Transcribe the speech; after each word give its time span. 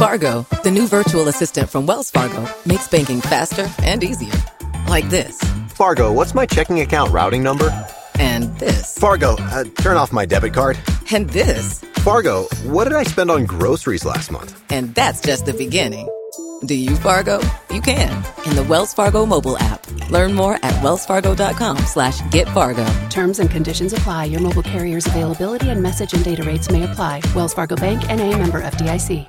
Fargo, 0.00 0.46
the 0.62 0.70
new 0.70 0.88
virtual 0.88 1.28
assistant 1.28 1.68
from 1.68 1.84
Wells 1.84 2.10
Fargo, 2.10 2.48
makes 2.64 2.88
banking 2.88 3.20
faster 3.20 3.70
and 3.82 4.02
easier. 4.02 4.32
Like 4.88 5.10
this. 5.10 5.38
Fargo, 5.68 6.10
what's 6.10 6.32
my 6.32 6.46
checking 6.46 6.80
account 6.80 7.12
routing 7.12 7.42
number? 7.42 7.68
And 8.18 8.44
this. 8.58 8.96
Fargo, 8.96 9.36
uh, 9.38 9.64
turn 9.82 9.98
off 9.98 10.10
my 10.10 10.24
debit 10.24 10.54
card. 10.54 10.78
And 11.12 11.28
this. 11.28 11.80
Fargo, 11.96 12.44
what 12.64 12.84
did 12.84 12.94
I 12.94 13.02
spend 13.02 13.30
on 13.30 13.44
groceries 13.44 14.06
last 14.06 14.30
month? 14.30 14.58
And 14.70 14.94
that's 14.94 15.20
just 15.20 15.44
the 15.44 15.52
beginning. 15.52 16.08
Do 16.64 16.74
you 16.74 16.96
Fargo? 16.96 17.38
You 17.70 17.82
can 17.82 18.24
in 18.46 18.56
the 18.56 18.64
Wells 18.70 18.94
Fargo 18.94 19.26
mobile 19.26 19.58
app. 19.58 19.86
Learn 20.08 20.32
more 20.32 20.54
at 20.62 20.72
wellsfargo.com 20.82 21.76
slash 21.84 22.22
get 22.30 22.48
Fargo. 22.48 22.86
Terms 23.10 23.38
and 23.38 23.50
conditions 23.50 23.92
apply. 23.92 24.24
Your 24.32 24.40
mobile 24.40 24.62
carrier's 24.62 25.06
availability 25.06 25.68
and 25.68 25.82
message 25.82 26.14
and 26.14 26.24
data 26.24 26.42
rates 26.42 26.70
may 26.70 26.84
apply. 26.84 27.20
Wells 27.34 27.52
Fargo 27.52 27.76
Bank 27.76 28.08
and 28.08 28.18
a 28.18 28.34
member 28.38 28.62
FDIC. 28.62 29.28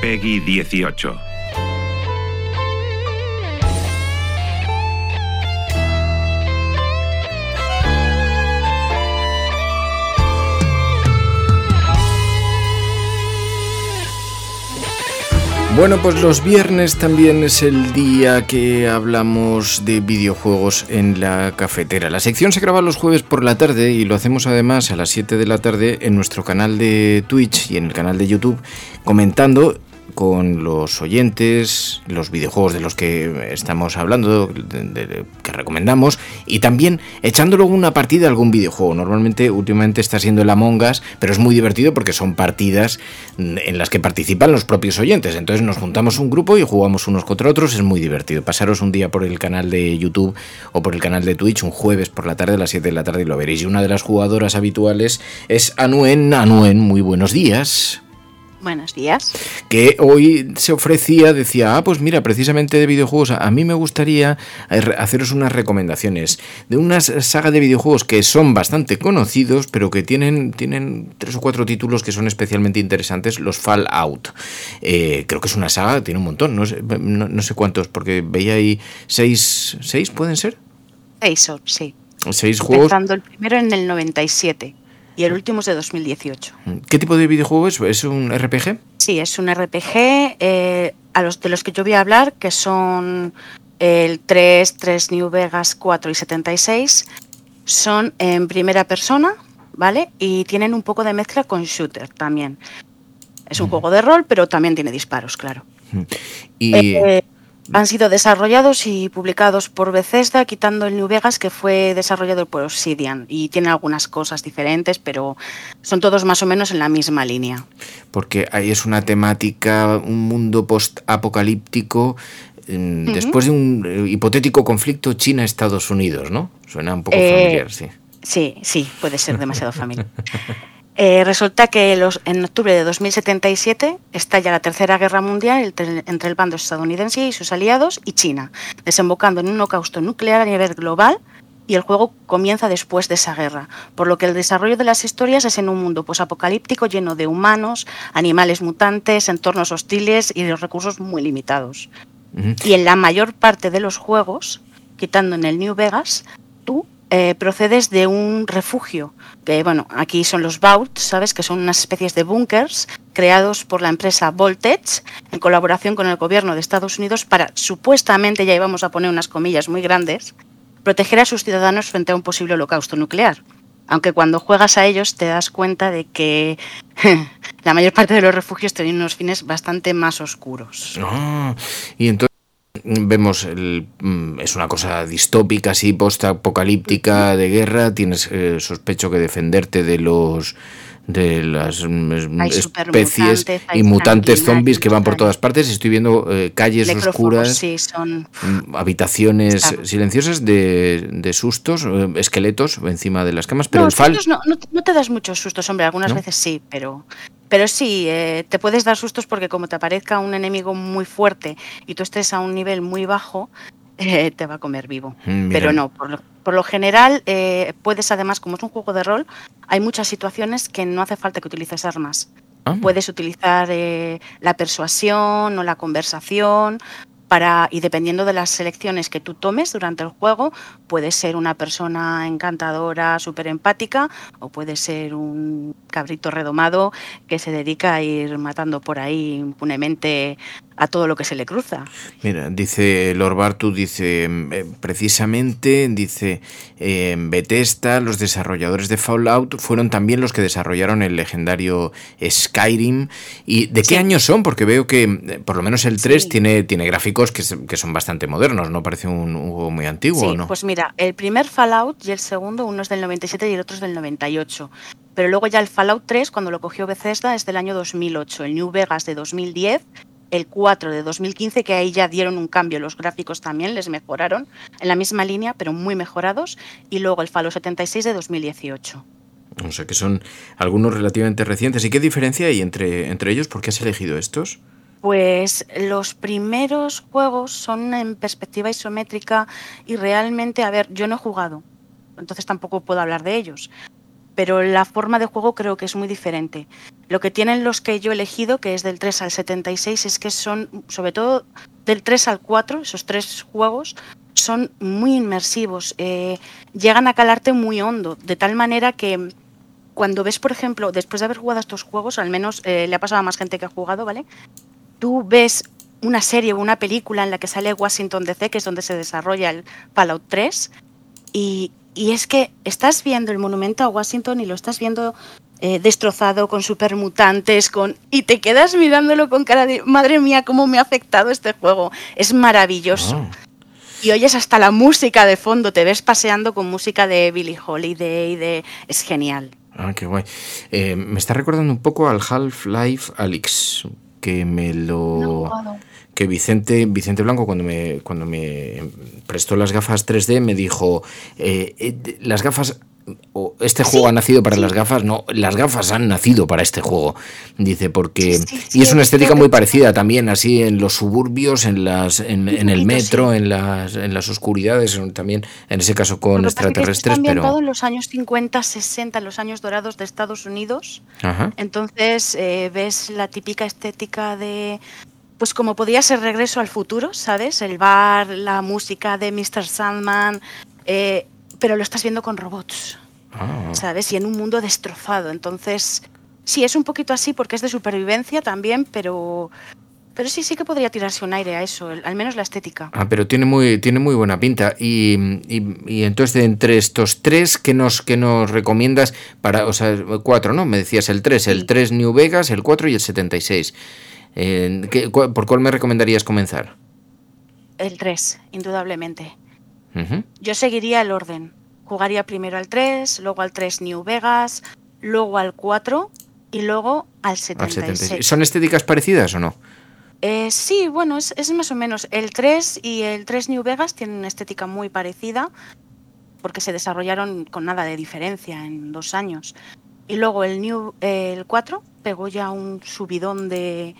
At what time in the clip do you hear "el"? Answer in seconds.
17.62-17.92, 27.86-27.92, 40.42-40.50, 49.24-49.38, 50.94-51.00, 83.14-83.22, 83.72-83.86, 85.24-85.32, 93.78-94.20, 110.86-110.96, 136.28-136.34, 141.76-141.80, 144.26-144.34, 155.44-155.58, 166.06-166.16, 183.44-183.86, 203.88-203.92, 230.02-230.08, 251.02-251.16, 255.84-256.00, 260.96-261.12, 262.12-262.18, 263.52-263.60, 265.60-265.68, 268.44-268.54, 270.30-270.46, 277.22-277.28, 319.50-319.64, 323.32-323.38, 362.48-362.86, 377.62-377.78, 391.92-392.04, 401.08-401.22, 401.46-401.66, 402.50-402.62, 402.94-403.00, 407.78-407.96, 411.00-411.12, 422.10-422.30, 423.02-423.24, 430.44-430.60, 431.36-431.46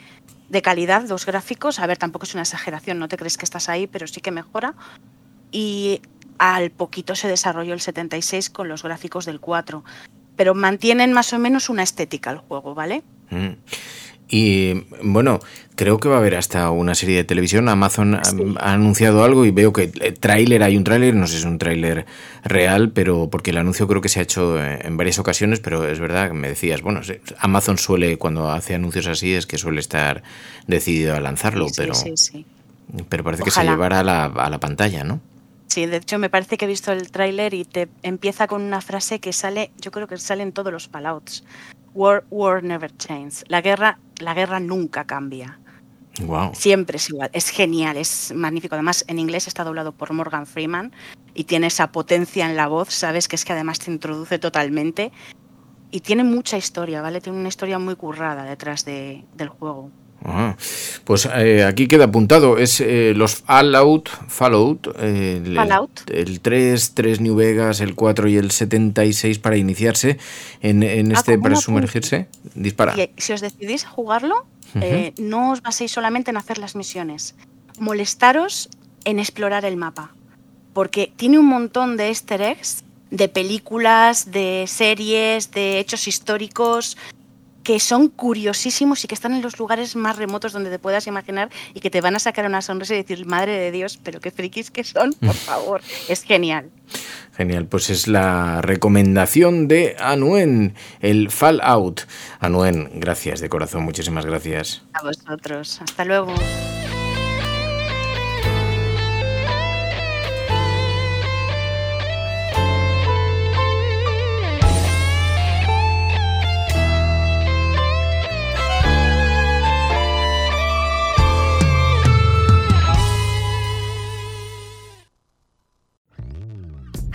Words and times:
de 0.48 0.62
calidad, 0.62 1.08
los 1.08 1.24
gráficos. 1.24 1.78
A 1.78 1.86
ver, 1.86 1.98
tampoco 1.98 2.24
es 2.24 2.34
una 2.34 2.42
exageración, 2.42 2.98
no 2.98 3.08
te 3.08 3.16
crees 3.16 3.36
que 3.36 3.44
estás 3.44 3.68
ahí, 3.68 3.86
pero 3.86 4.06
sí 4.06 4.20
que 4.20 4.30
mejora. 4.30 4.74
Y 5.52 6.00
al 6.38 6.70
poquito 6.70 7.14
se 7.14 7.28
desarrolló 7.28 7.74
el 7.74 7.80
76 7.80 8.50
con 8.50 8.68
los 8.68 8.82
gráficos 8.82 9.26
del 9.26 9.40
4. 9.40 9.84
Pero 10.36 10.54
mantienen 10.54 11.12
más 11.12 11.32
o 11.32 11.38
menos 11.38 11.68
una 11.68 11.82
estética 11.82 12.30
el 12.30 12.38
juego, 12.38 12.74
¿vale? 12.74 13.02
Mm. 13.30 13.50
Y 14.32 14.84
bueno, 15.02 15.40
creo 15.74 15.98
que 15.98 16.08
va 16.08 16.14
a 16.14 16.18
haber 16.18 16.36
hasta 16.36 16.70
una 16.70 16.94
serie 16.94 17.16
de 17.16 17.24
televisión. 17.24 17.68
Amazon 17.68 18.14
ha- 18.14 18.22
ha, 18.60 18.72
anunciado 18.74 19.24
algo 19.24 19.44
y 19.44 19.50
veo 19.50 19.72
que 19.72 19.90
el 20.00 20.20
tráiler, 20.20 20.62
hay 20.62 20.76
un 20.76 20.84
tráiler, 20.84 21.16
no 21.16 21.26
sé 21.26 21.32
si 21.34 21.38
es 21.40 21.44
un 21.46 21.58
tráiler 21.58 22.06
real, 22.44 22.90
pero 22.92 23.28
porque 23.28 23.50
el 23.50 23.58
anuncio 23.58 23.88
creo 23.88 24.00
que 24.00 24.08
se 24.08 24.20
ha 24.20 24.22
hecho 24.22 24.62
eh, 24.62 24.78
en 24.84 24.96
varias 24.96 25.18
ocasiones, 25.18 25.58
pero 25.58 25.86
es 25.88 25.98
verdad 25.98 26.28
que 26.28 26.34
me 26.34 26.48
decías, 26.48 26.80
bueno, 26.80 27.00
Amazon 27.40 27.76
suele, 27.76 28.18
cuando 28.18 28.52
hace 28.52 28.76
anuncios 28.76 29.08
así, 29.08 29.34
es 29.34 29.46
que 29.46 29.58
suele 29.58 29.80
estar 29.80 30.22
decidido 30.68 31.16
a 31.16 31.20
lanzarlo, 31.20 31.68
Sí, 31.68 31.74
pero, 31.76 31.94
sí, 31.94 32.46
pero 33.08 33.24
parece 33.24 33.42
que 33.42 33.50
se 33.50 33.64
llevará 33.64 33.98
a 34.00 34.04
la, 34.04 34.24
a 34.26 34.48
la 34.48 34.60
pantalla, 34.60 35.02
¿no? 35.02 35.20
Sí, 35.70 35.86
de 35.86 35.98
hecho 35.98 36.18
me 36.18 36.28
parece 36.28 36.56
que 36.56 36.64
he 36.64 36.68
visto 36.68 36.90
el 36.90 37.12
tráiler 37.12 37.54
y 37.54 37.64
te 37.64 37.88
empieza 38.02 38.48
con 38.48 38.62
una 38.62 38.80
frase 38.80 39.20
que 39.20 39.32
sale, 39.32 39.70
yo 39.80 39.92
creo 39.92 40.08
que 40.08 40.18
sale 40.18 40.42
en 40.42 40.50
todos 40.52 40.72
los 40.72 40.88
Fallouts. 40.88 41.44
War, 41.94 42.24
war 42.30 42.62
never 42.64 42.90
changes. 42.96 43.44
La 43.46 43.60
guerra, 43.60 44.00
la 44.18 44.34
guerra 44.34 44.58
nunca 44.58 45.04
cambia. 45.04 45.60
Wow. 46.22 46.50
Siempre 46.54 46.96
es 46.96 47.08
igual. 47.08 47.30
Es 47.32 47.50
genial, 47.50 47.96
es 47.96 48.32
magnífico. 48.34 48.74
Además, 48.74 49.04
en 49.06 49.20
inglés 49.20 49.46
está 49.46 49.62
doblado 49.62 49.92
por 49.92 50.12
Morgan 50.12 50.44
Freeman 50.44 50.90
y 51.34 51.44
tiene 51.44 51.68
esa 51.68 51.92
potencia 51.92 52.46
en 52.50 52.56
la 52.56 52.66
voz, 52.66 52.92
¿sabes? 52.92 53.28
Que 53.28 53.36
es 53.36 53.44
que 53.44 53.52
además 53.52 53.78
te 53.78 53.92
introduce 53.92 54.40
totalmente. 54.40 55.12
Y 55.92 56.00
tiene 56.00 56.24
mucha 56.24 56.56
historia, 56.58 57.00
¿vale? 57.00 57.20
Tiene 57.20 57.38
una 57.38 57.48
historia 57.48 57.78
muy 57.78 57.94
currada 57.94 58.42
detrás 58.42 58.84
de- 58.84 59.24
del 59.34 59.48
juego. 59.48 59.90
Ah, 60.24 60.54
pues 61.04 61.26
eh, 61.34 61.64
aquí 61.64 61.88
queda 61.88 62.04
apuntado, 62.04 62.58
es 62.58 62.80
eh, 62.80 63.14
los 63.16 63.36
Fallout, 63.36 64.10
Fallout, 64.28 64.88
eh, 64.98 65.40
el, 65.44 65.56
Fallout. 65.56 66.10
el 66.10 66.40
3, 66.40 66.92
3 66.94 67.20
New 67.20 67.34
Vegas, 67.36 67.80
el 67.80 67.94
4 67.94 68.28
y 68.28 68.36
el 68.36 68.50
76 68.50 69.38
para 69.38 69.56
iniciarse 69.56 70.18
en, 70.60 70.82
en 70.82 71.10
Ah, 71.16 71.18
este, 71.18 71.38
para 71.38 71.56
sumergirse. 71.56 72.28
Dispara. 72.54 72.94
Y 72.96 73.00
eh, 73.00 73.12
si 73.16 73.32
os 73.32 73.40
decidís 73.40 73.86
a 73.86 73.88
jugarlo, 73.88 74.44
eh, 74.80 75.14
no 75.18 75.52
os 75.52 75.62
baséis 75.62 75.90
solamente 75.90 76.30
en 76.30 76.36
hacer 76.36 76.58
las 76.58 76.76
misiones. 76.76 77.34
Molestaros 77.78 78.68
en 79.04 79.18
explorar 79.18 79.64
el 79.64 79.76
mapa. 79.76 80.12
Porque 80.74 81.12
tiene 81.16 81.38
un 81.38 81.46
montón 81.46 81.96
de 81.96 82.08
easter 82.08 82.42
eggs, 82.42 82.84
de 83.10 83.28
películas, 83.28 84.30
de 84.30 84.66
series, 84.68 85.50
de 85.50 85.80
hechos 85.80 86.06
históricos, 86.06 86.96
que 87.70 87.78
son 87.78 88.08
curiosísimos 88.08 89.04
y 89.04 89.06
que 89.06 89.14
están 89.14 89.32
en 89.32 89.42
los 89.42 89.60
lugares 89.60 89.94
más 89.94 90.16
remotos 90.16 90.52
donde 90.52 90.70
te 90.70 90.80
puedas 90.80 91.06
imaginar 91.06 91.50
y 91.72 91.78
que 91.78 91.88
te 91.88 92.00
van 92.00 92.16
a 92.16 92.18
sacar 92.18 92.44
una 92.44 92.62
sonrisa 92.62 92.94
y 92.94 92.96
decir, 92.96 93.26
madre 93.26 93.56
de 93.60 93.70
Dios, 93.70 94.00
pero 94.02 94.18
qué 94.18 94.32
frikis 94.32 94.72
que 94.72 94.82
son, 94.82 95.12
por 95.12 95.34
favor. 95.50 95.80
es 96.08 96.24
genial. 96.24 96.68
Genial, 97.36 97.66
pues 97.66 97.88
es 97.90 98.08
la 98.08 98.60
recomendación 98.60 99.68
de 99.68 99.94
Anuen, 100.00 100.74
el 100.98 101.30
Fallout. 101.30 102.08
Anuen, 102.40 102.90
gracias 102.94 103.38
de 103.38 103.48
corazón, 103.48 103.84
muchísimas 103.84 104.26
gracias. 104.26 104.82
A 104.92 105.04
vosotros, 105.04 105.80
hasta 105.80 106.04
luego. 106.04 106.34